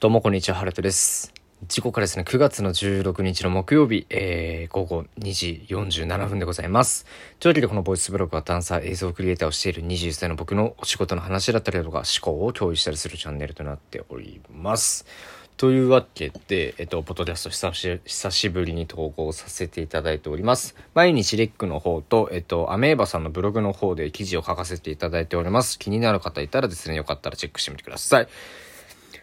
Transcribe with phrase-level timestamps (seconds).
[0.00, 1.30] どうもこんにちは、ハルトです。
[1.68, 7.04] 時刻からですね、9月の16日の木曜日、えー、午後2時47分でございます。
[7.38, 15.04] というわけで、このボイスブログはダンサー、映像クリエイターをしている21歳の僕のお仕事の話だったりだとか、思考を共有したりするチャンネルとなっております。
[15.58, 20.76] というわけで、えっと、ポッドキャスト久し久しぶりに投稿させていただいております。
[20.94, 25.78] 毎日レックの方と、えっと、アメーバさんのブログの方で記事を書かせていただいております。
[25.78, 28.28] 気になる方いたらですね、よかったらチェックしてみてください。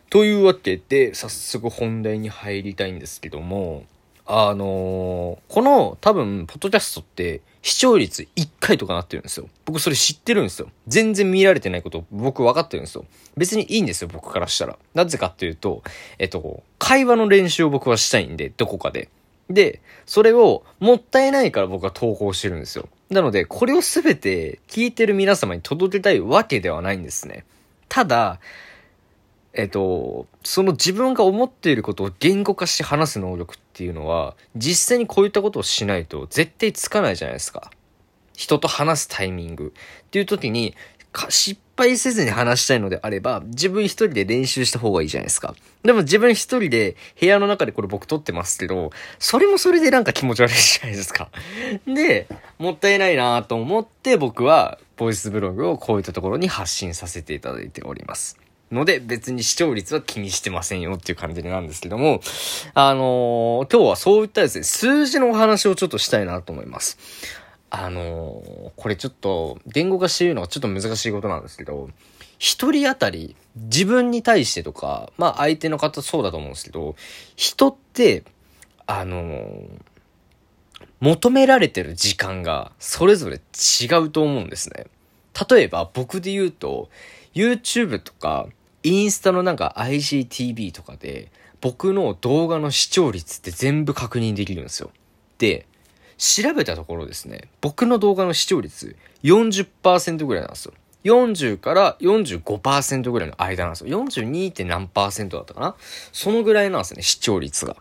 [0.10, 3.84] というわけで、早速本題に入りたいんですけども、
[4.26, 9.48] あのーこの多分、ポッドキャストって視聴率1回とかなってるんですよ。
[9.66, 10.70] 僕それ知ってるんですよ。
[10.88, 13.06] 全然見られてないこと僕分かってるんですよ。
[13.36, 14.78] 別にいいんですよ、僕からしたら。
[14.94, 15.84] なぜかっていうと、
[16.20, 19.10] えっと、会話の練習を僕はしたいんで、どこかで。
[19.50, 22.90] で、それをもったいないから僕は投稿してるんですよ。
[23.10, 27.46] なので、これをすべて聞いてる皆様に届けたいわけではないんですね。
[27.88, 28.40] ただ、
[29.54, 37.72] えっと、その自分が思っていることを言語化して話す能力っていうのは、実際にこういったことをしないと絶対つかないじゃないですか。
[38.36, 40.76] 人と話すタイミングっていう時に、
[41.30, 45.56] 失敗せずに話したいのであれば、自分一人で練習した方がいいじゃないですか。
[45.84, 51.32] でも自分一人で部屋の中でこれ僕撮ってますけど、それもそれでなんか気持ち悪いじゃないですか。
[51.88, 52.28] で、
[52.60, 58.38] もったいないなと思って僕は、ボイスブログをこういったところに発信させていただいております。
[58.72, 62.22] ので、別に視聴率は気にしてませんよっていう感じなんですけども、
[62.74, 66.98] あのー今日はそういったですね、数字のお話をちょっとしたいなと思います。
[67.70, 71.90] あのーこれちょっと、言語化して言うのはちょっと難しいことなんですけど、
[72.40, 76.96] 一人当たり、自分に対してとか、まあ相手の方そうだと思うんですけど、
[77.36, 78.24] 人って、
[78.86, 79.82] あのー
[81.00, 84.88] 求められてる時間がそれぞれ違うと思うんですね。
[85.50, 86.90] 例えば僕で言うと、
[87.36, 88.48] YouTube とか、
[88.84, 94.92] インスタのなんか IGTV とかで、僕の動画の視聴率って全部確認できるんですよ。
[95.40, 95.66] で、
[96.18, 100.74] 調べたところですね、僕の動画の視聴率40%ぐらいなんですよ。
[101.04, 104.04] 40から45%ぐらいの間なんですよ。
[104.04, 104.52] 42.
[104.52, 105.76] 点何パーセントだったかな？
[106.12, 107.78] そのぐらいなんですね、視聴率が。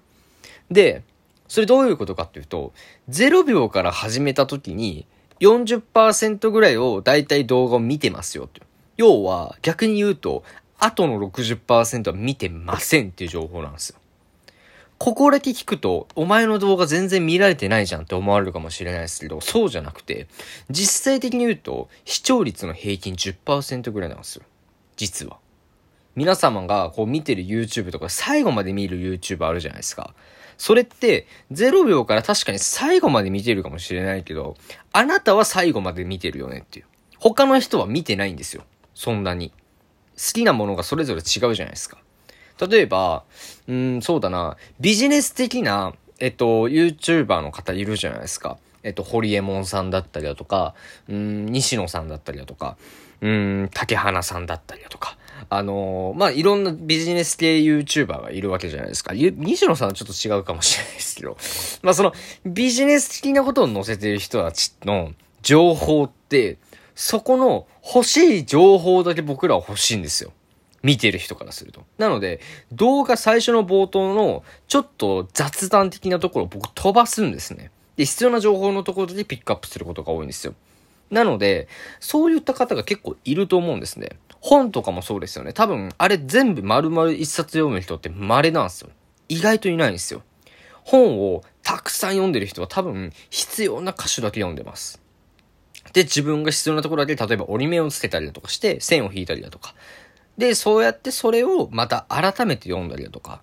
[0.70, 1.02] で、
[1.48, 2.72] それどういうことかっていうと、
[3.08, 5.06] 0秒から始めた時に
[5.40, 8.60] 40%ぐらいをだいたい動画を見てますよって。
[8.96, 10.44] 要は逆に言うと、
[10.78, 13.98] 後の60%は見てませんっていう情報なんですよ。
[14.98, 20.26] ここだけ聞くと、お前の動画全然見られてないじゃんって思われるかもしれないですけど、そうじゃなくて、
[20.70, 24.42] 実際的に言うと、視聴率の平均10%ぐらいなんですよ。
[24.96, 25.38] 実は。
[26.14, 30.14] 皆様がこう見てる YouTube とか最後まで見る YouTube あるじゃないですか。
[30.56, 34.56] それって0秒から確かに最後まで見てるかもしれないけど、
[34.92, 36.86] あなたは最後まで見てるよねっていう。
[37.18, 38.64] 他の人は見てないんですよ。
[38.94, 39.52] そんなに。
[40.16, 41.98] 好きなものがそれぞれ違うじゃないですか。
[42.68, 43.24] 例えば、
[43.68, 48.58] うん、そうだな、ビジネス的な、えっと、YouTuber の方いるじゃないですか。
[48.82, 50.74] えっと、ホリエモンさんだったりだとか、
[51.08, 52.76] うん、西野さんだったりだとか、
[53.20, 55.18] うん、竹花さんだったりだとか、
[55.50, 59.12] あのーまあ、いろんなビジネス系 YouTuber がいるわけじゃないですか。
[59.12, 61.36] ゆ西野さんはちょっと違うかもしれないですけど、
[61.82, 62.12] まあ、その、
[62.44, 65.12] ビジネス的なことを載せてる人たちの
[65.42, 66.58] 情報って、
[66.96, 70.32] そこの欲しい情報だけ僕らは欲しいんですよ。
[70.82, 71.84] 見てる人からすると。
[71.98, 72.40] なので、
[72.72, 77.70] 動画最初の冒頭のちょっと雑談的なところを僕飛ばすんですね。
[77.96, 80.54] で、必要な情報のところでピックアップすることが多いんですよ。
[81.10, 81.68] なので、
[82.00, 84.10] そういった方が結構いると思うんですね。
[84.40, 85.52] 本とかもそうですよね。
[85.52, 88.90] 多分、あれ全部丸々一冊読む人って稀なんですよ。
[89.28, 90.22] 意外といないんですよ。
[90.84, 95.02] 本をたくさん読んでる人は多分必要な箇所だけ読んでます。
[95.96, 99.74] で、自分が必要なところだけ、例えば折り目をつけたりだとかして、線を引いたりだとか。
[100.36, 103.40] で、そうやってそれをまた改めて読んだりだとか、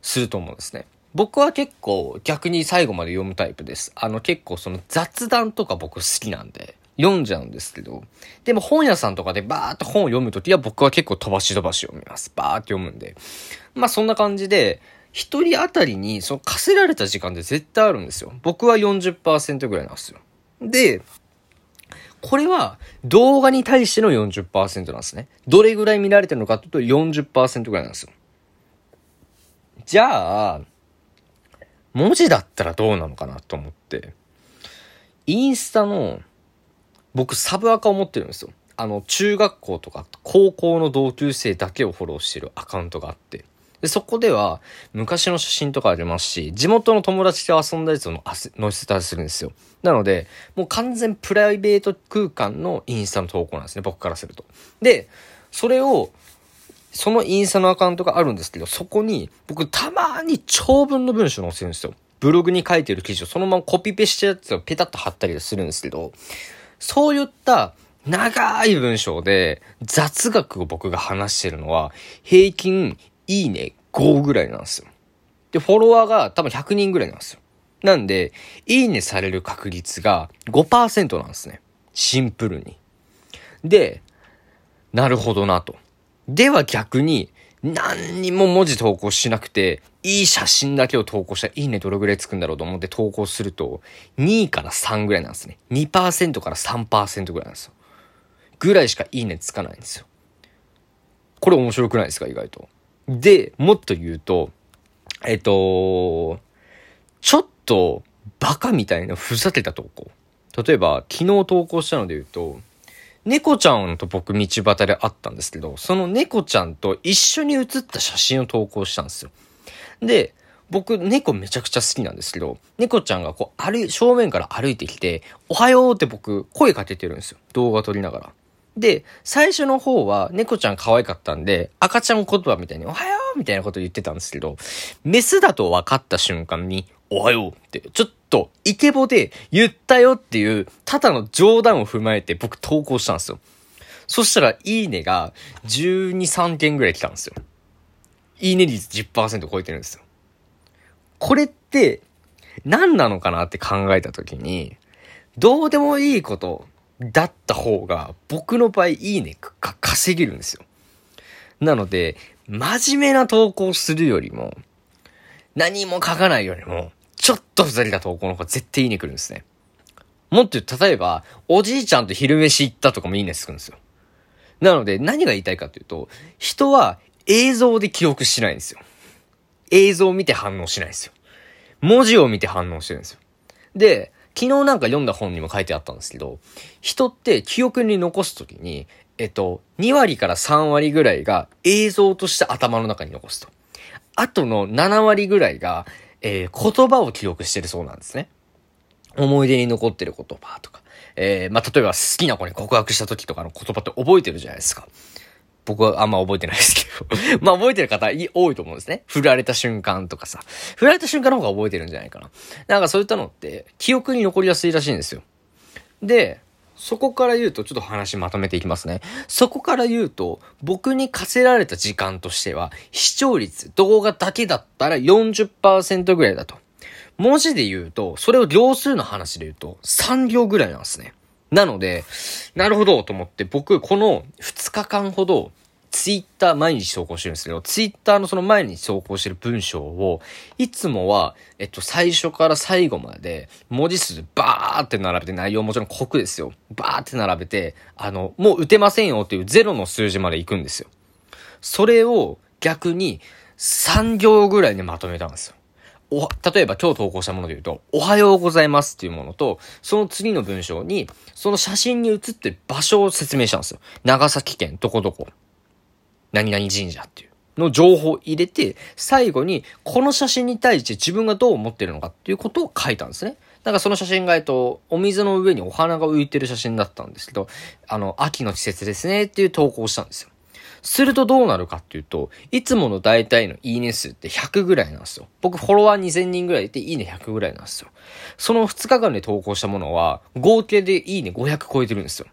[0.00, 0.86] すると思うんですね。
[1.14, 3.92] 僕は結構逆に最後まで読むタイプです。
[3.94, 8.02] あの結構その雑談とか僕好きなんで、読んじゃうんですけど、
[8.44, 12.32] でも本屋さんとかでバーっと本を読むときは僕は結構飛ばし飛ばし読みます。
[12.34, 13.14] バーって読むんで。
[13.74, 14.80] まあそんな感じで、
[15.12, 18.32] 一人当たりにその課せられた時間って絶対あるんですよ。
[18.40, 20.18] 僕は40%ぐらいなんですよ。
[20.62, 21.02] で、
[22.22, 25.28] これは動画に対しての40%なんですね。
[25.48, 28.12] どれぐらい見られてるのかというと40%ぐらいなんですよ。
[29.84, 30.60] じゃあ、
[31.92, 34.14] 文字だったらどうなのかなと思って、
[35.26, 36.20] インスタの、
[37.14, 38.50] 僕サブアカを持ってるんですよ。
[38.76, 43.44] あの、中学校とか高校の同級生だけをフォローしてるアカウントがあって。
[43.82, 44.62] で、そこでは
[44.94, 48.22] 昔の写真とかありますし、地元の友達と遊んだやつを
[48.58, 49.52] 載せたりするんですよ。
[49.82, 54.44] なので、もう完全プライベート空間のインスタの投稿なんですね、僕からすると。
[54.80, 55.08] で、
[55.50, 56.10] それを
[56.92, 61.94] そのインスタのアカウントがあるんですけど、そこに僕たまに長文の文章載せるんですよ。
[62.20, 66.12] ブログに書いてる記事をそのままコピペしたやつをペタッと貼ったりするんですけど、
[66.78, 67.74] そういった
[68.06, 71.92] 長い文章で雑学を僕が話してるのは
[72.22, 74.88] 平均いいね5ぐらいなんですよ。
[75.52, 77.40] で、フォロワーが多分100人ぐらいなんですよ。
[77.82, 78.32] なんで、
[78.66, 81.60] いいねされる確率が5%なんですね。
[81.92, 82.78] シンプルに。
[83.64, 84.02] で、
[84.92, 85.76] なるほどなと。
[86.28, 87.30] では逆に、
[87.62, 93.82] 何にも文字投稿しなくて、いい写真だけを投稿したらいいねどれぐらいつくんだろうと思って投稿すると、
[94.18, 95.58] 2から3ぐらいなんですね。
[95.70, 97.72] 2%から3%ぐらいなんですよ。
[98.58, 100.06] ぐらいしかいいねつかないんですよ。
[101.40, 102.68] これ面白くないですか意外と。
[103.08, 104.50] で、もっと言うと、
[105.24, 106.40] えっと、
[107.20, 108.02] ちょっと
[108.40, 110.10] バカみたいなふざけた投稿。
[110.66, 112.60] 例えば、昨日投稿したので言うと、
[113.24, 119.30] 猫ちゃんと僕道端で会ったんですけど、その猫ちゃんと一緒に写った写真を投稿したんですよ。
[120.00, 120.34] で、
[120.70, 127.38] 僕、猫めちゃくちゃ好きなんですけど、猫ちゃんがこう、歩い、正面から歩いてきて、おはようって僕、声かけてるんですよ。
[127.52, 128.32] 動画撮りながら。
[128.76, 134.56] で、最初の方は猫ちゃん可愛かったんで、赤ちゃん言葉みたいに、おはようみたいなこと言ってたんですけど、
[135.04, 143.38] メスだと分かった瞬間に、おはようって、ちょっと、イケボで言ったよっていう、ただの冗談を踏まえて僕投稿したんですよ。
[144.06, 145.34] そしたら、いいねが
[145.66, 147.34] 12、3件ぐらい来たんですよ。
[148.40, 150.02] いいね率10%超えてるんですよ。
[151.18, 152.00] これって、
[152.64, 154.76] 何なのかなって考えたときに、
[155.38, 156.66] どうでもいいこと
[157.10, 160.62] だった方が、僕の場合いいねが稼げるんですよ。
[161.60, 162.16] なので、
[162.48, 164.56] 真面目な投稿するよりも、
[165.54, 169.44] 何も書かないよりも、ちょっとふざけた投稿の方が絶対いいね来るんですね。
[170.30, 173.76] もっと言うと、例えば、おじいちゃんと昼飯行ったとかもいいねつくんですよ。
[174.60, 176.08] なので、何が言いたいかというと、
[176.38, 178.80] 人は映像で記憶しないんですよ。
[179.70, 181.12] 映像を見て反応しないんですよ。
[181.80, 183.18] 文字を見て反応してるんですよ。
[183.74, 186.38] で、昨日なんか読んだ本にも書いてあったんですけど、
[186.80, 188.86] 人って記憶に残すときに、
[189.18, 193.48] えっと、2割から3割ぐらいが映像として頭の中に残すと。
[194.14, 195.86] あとの7割ぐらいが
[196.22, 198.28] えー、言葉を記憶してるそうなんですね。
[199.16, 200.80] 思い出に残ってる言葉とか。
[201.16, 204.88] えー、まあ、例えば好きな子に告白した時とかの言葉って覚えてるじゃないですか。
[205.64, 206.82] 僕はあんま覚えてないですけ
[207.36, 209.04] ど まあ覚えてる方多いと思うんですね。
[209.06, 210.40] 振られた瞬間とかさ。
[210.76, 212.30] 振られた瞬間の方が覚えてるんじゃないかな。
[212.66, 215.22] なんかそういったのって記憶に残りやすいらしいんですよ。
[216.02, 216.40] で、
[216.82, 219.02] そこから言うと、ちょっと話まとめていきますね。
[219.28, 226.56] そこから言うと、僕に課せられた時間としては、視聴率、動画だけだったら40%ぐらいだと。
[227.18, 231.14] 文字で言うと、それを行数の話で言うと、3行ぐらいなんですね。
[231.52, 232.04] なので、
[232.54, 235.52] なるほどと思って、僕、この2日間ほど、
[235.90, 240.22] ツイッター毎日投稿してるんですけど、ツイッターのその毎日投稿してる文章を、
[240.56, 246.54] いつもは、えっと、最初から最後まで、文字数バーって並べて、内容もちろん濃くですよ。
[246.74, 250.88] バーって並べて、あの、もう打てませんよっていうゼロの数字まで行くんですよ。
[251.60, 253.20] それを逆に
[253.58, 255.56] 3行ぐらいにまとめたんですよ。
[256.12, 263.80] お、例えば今日投稿したもので言うと、おはようございますっていうものと、その次の文章に、その写真に写ってる場所を説明したんですよ。
[264.04, 265.28] 長崎県どこどこ。
[266.32, 273.36] 何々神社っていうの情報を入れて、最後にこの写真に対して自分がどう思ってるのかっていうことを書いたんですね。
[273.62, 277.48] だからその写真が、えっと、お水の上にお花が浮いてる写真だったんですけど、
[277.88, 280.31] あの、秋の季節ですねっていう投稿をしたんですよ。
[280.82, 285.28] するとどうなるかっていうと、いつもの大体のいいね数って100ぐらいなんですよ。
[285.40, 287.88] 僕フォロワー2000人ぐらいいていいね100ぐらいなんですよ。
[288.36, 292.26] その2日間で投稿したものは、合計でいいね500超えてるんですよ。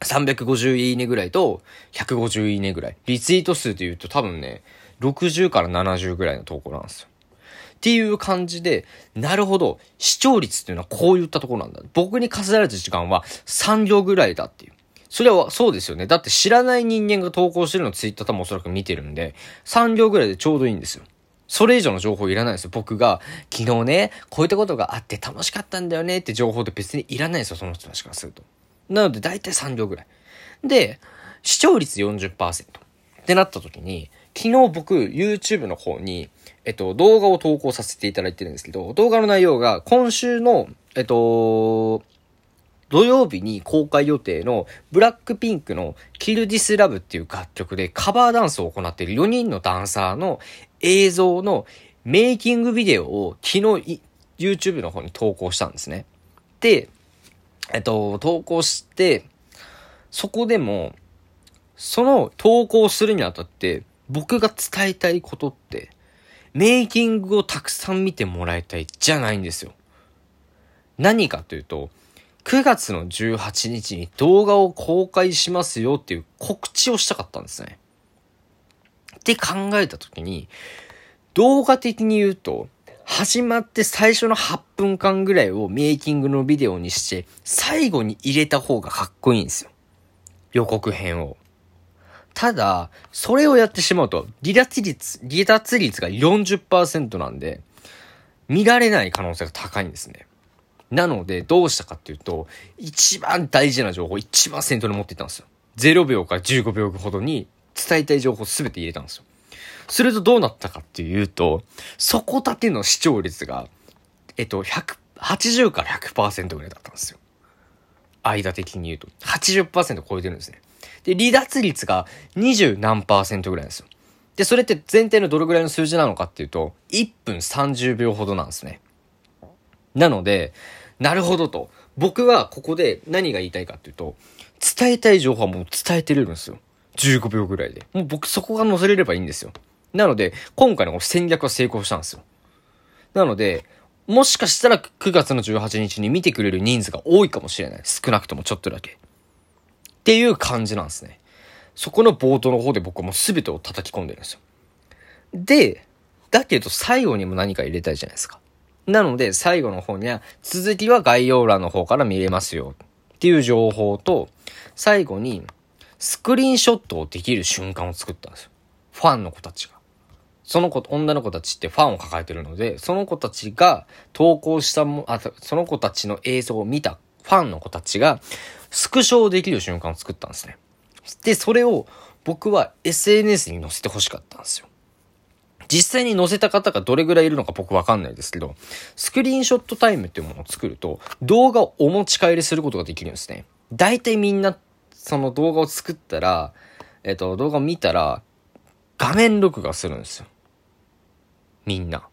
[0.00, 2.96] 350いいねぐらいと150いいねぐらい。
[3.06, 4.62] リツイート数で言うと多分ね、
[5.00, 7.08] 60から70ぐらいの投稿なんですよ。
[7.76, 11.82] っていう感じで、なるほど、視聴率っていうのはこういったところなんだ。
[11.92, 14.72] 僕に課せられた時間は3秒ぐらいだっていう。
[15.16, 16.06] それはそうですよね。
[16.06, 21.04] だって知らない人間が投稿してるのツイッター多分おそらく見てるんで、3秒ぐらいでちょうどいいんですよ。
[21.48, 22.70] それ以上の情報いらないですよ。
[22.70, 27.56] 僕が、昨日ね、こういったことがあって楽しかったんだよねって情報って別にいらないですよ。
[27.56, 28.42] その人たちからすると。
[28.90, 30.06] なので、だいたい3秒ぐらい。
[30.62, 31.00] で、
[31.42, 36.28] 視聴率40%ってなった時に、昨日僕、YouTube の方に、
[36.66, 42.02] えっと、動画を投稿させていただいてるんですけど、動画の内容が今週の、えっと、
[42.88, 50.38] 土曜日に公開予定のブラックピンクのキルディスラブっていう楽曲でカバーダンスを行っている4人のダンサーの
[50.80, 51.66] 映像の
[52.04, 54.00] メイキングビデオを昨日
[54.38, 56.04] YouTube の方に投稿したんですね。
[56.60, 56.88] で、
[57.72, 59.24] えっと、投稿して、
[60.10, 60.94] そこでも、
[61.76, 65.90] その投稿するにあたって、僕が伝えたいことって、
[66.54, 69.72] メイキングをたくさん見てもらいたいじゃないんですよ。
[70.96, 71.90] 何かというと、
[72.46, 77.76] 9月の18日に動画を公開しますよっていう告知をしたかったんですね。
[79.16, 80.48] って考えたときに、
[81.34, 82.68] 動画的に言うと、
[83.04, 89.70] 始まって最初の8分間ぐらいをメイキングのビデオにして、最後に入れた方がかっこいいんですよ。
[90.52, 91.36] 予告編を。
[92.32, 97.60] ただ、それをやってしまうと、離脱率、離脱率が40%なんで、
[98.46, 100.26] 見られない可能性が高いんですね。
[100.96, 102.48] なので、どうしたかっていうと、
[102.78, 105.46] 一番大事な情報、一番先頭に持っていったんですよ。
[105.76, 109.24] 0秒から15秒ほどに伝えたい情報すべて入れたんですよ。
[109.88, 111.62] するとどうなったかっていうと、
[111.98, 113.68] そこだけの視聴率が、
[114.38, 117.18] えっと、100、80から100%ぐらいだったんですよ。
[118.22, 119.08] 間的に言うと。
[119.20, 120.62] 80%超えてるんですね。
[121.04, 123.86] で、離脱率が20何ぐらいなんですよ。
[124.36, 128.80] で、それって前提のどれぐらいの数字なのかっていうと、1分30秒ほどなんですね。
[129.96, 130.52] なので、
[130.98, 131.70] なるほどと。
[131.96, 134.16] 僕はここで何が言いたいかっていうと、
[134.76, 136.58] 伝えたい情報はもう伝えてるんですよ。
[136.96, 137.86] 15秒ぐらいで。
[137.92, 139.52] もう僕そこが載せれればいいんですよ。
[139.92, 142.22] なので、今回の戦略は成功したんですよ。
[143.14, 143.64] なので、
[144.06, 147.80] もしかしたら9月の18日に見てくれる人数が多いかもしれない。
[147.84, 148.92] 少なくともちょっとだけ。
[148.92, 148.94] っ
[150.04, 151.18] ていう感じなんですね。
[151.74, 154.40] そこの冒頭の方で僕はもう全てを叩き込んでるんですよ。
[155.34, 155.84] で、
[156.30, 158.38] だけど最後にも何か入れたいじゃないですか。
[158.86, 162.74] なので、最後の方には、続きは概要欄の方から見れますよ。
[163.14, 164.28] っていう情報と、
[164.74, 165.42] 最後に、
[165.98, 168.50] スクリーンショットをできる瞬間を作ったんですよ。
[168.92, 169.76] ファンの子たちが。
[170.44, 178.20] その子、女の子たちってファンを抱えてるので、その子たちが投稿したも、あ、その子たちの映像を見たファンの子たちが、
[178.70, 180.56] スクショをできる瞬間を作ったんですね。
[181.24, 181.86] で、それを
[182.24, 184.68] 僕は SNS に載せて欲しかったんですよ。
[185.68, 188.54] 実際に載せた方がどれぐらいいるのか僕わかんないですけど、
[188.94, 193.44] スクリーンショットタイムっていうものを作ると、動画をお持ち帰りすることができるんですね。
[193.72, 194.56] 大体みんな、
[194.92, 196.52] その動画を作ったら、
[197.02, 198.22] えっと、動画を見たら、
[198.98, 200.26] 画面録画するんですよ。
[201.66, 202.06] みんな。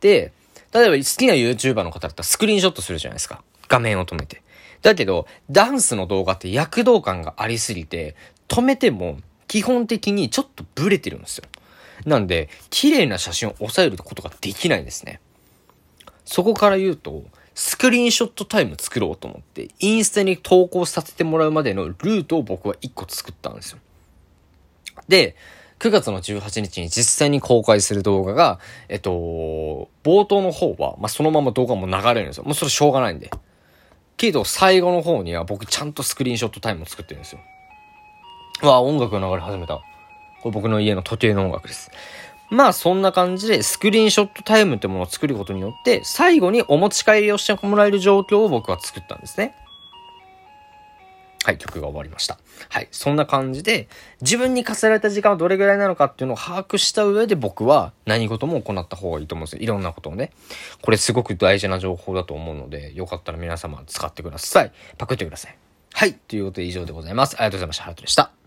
[0.00, 0.32] で、
[0.72, 3.42] 例えば好きな YouTuber の方だったらスクリーンショットするじゃないですか。
[3.68, 4.42] 画面を止めて。
[4.82, 8.16] だけど、ダンスの動画って躍動感がありすぎて、
[8.48, 11.44] 止めても基本的にちょっとブレてるんですよ。
[12.06, 15.20] なんで、綺麗な写真を抑えることができないんですね。
[16.24, 23.78] そこから言うと、スクリーンショットタイム作ろうと思って、インスタに投稿させてもらうまでのルートを僕は1個作ったんですよ。
[25.08, 25.36] で、
[25.78, 32.44] 9月の18日に実際に公開する動画が、えっと、冒頭の方は、まあ、そのまま動画も流れるんですよ。
[32.44, 33.30] もうそれしょうがないんで。
[34.16, 37.40] けど、最後の方には僕ちゃんとスクリーンショットタイムを作ってるんですよ。
[38.62, 39.82] わあ、音楽が流れ始めた。
[40.42, 41.90] これ僕の家の時計の音楽です。
[42.50, 49.54] まあそんな感じでスクリーンショットタイムってものを作ることによって最後にお持ち帰りをしてもらえる状況を僕は作ったんですね。
[51.44, 52.38] はい、曲が終わりました。
[52.68, 53.88] はい、そんな感じで
[54.20, 59.62] 自分に課せられた時間はどれぐらいなのかっていうのを把握した上で僕は何事も行った方がいいと思うんですよ。
[59.62, 60.30] いろんなことをね。
[60.82, 64.72] これすごく大事な情報だと思うので、よかったら皆様使ってください。
[64.98, 65.56] パクってください。
[65.94, 67.34] はい、ということで以上でございます。
[67.36, 67.84] ありがとうございました。
[67.84, 68.41] ハルトでした。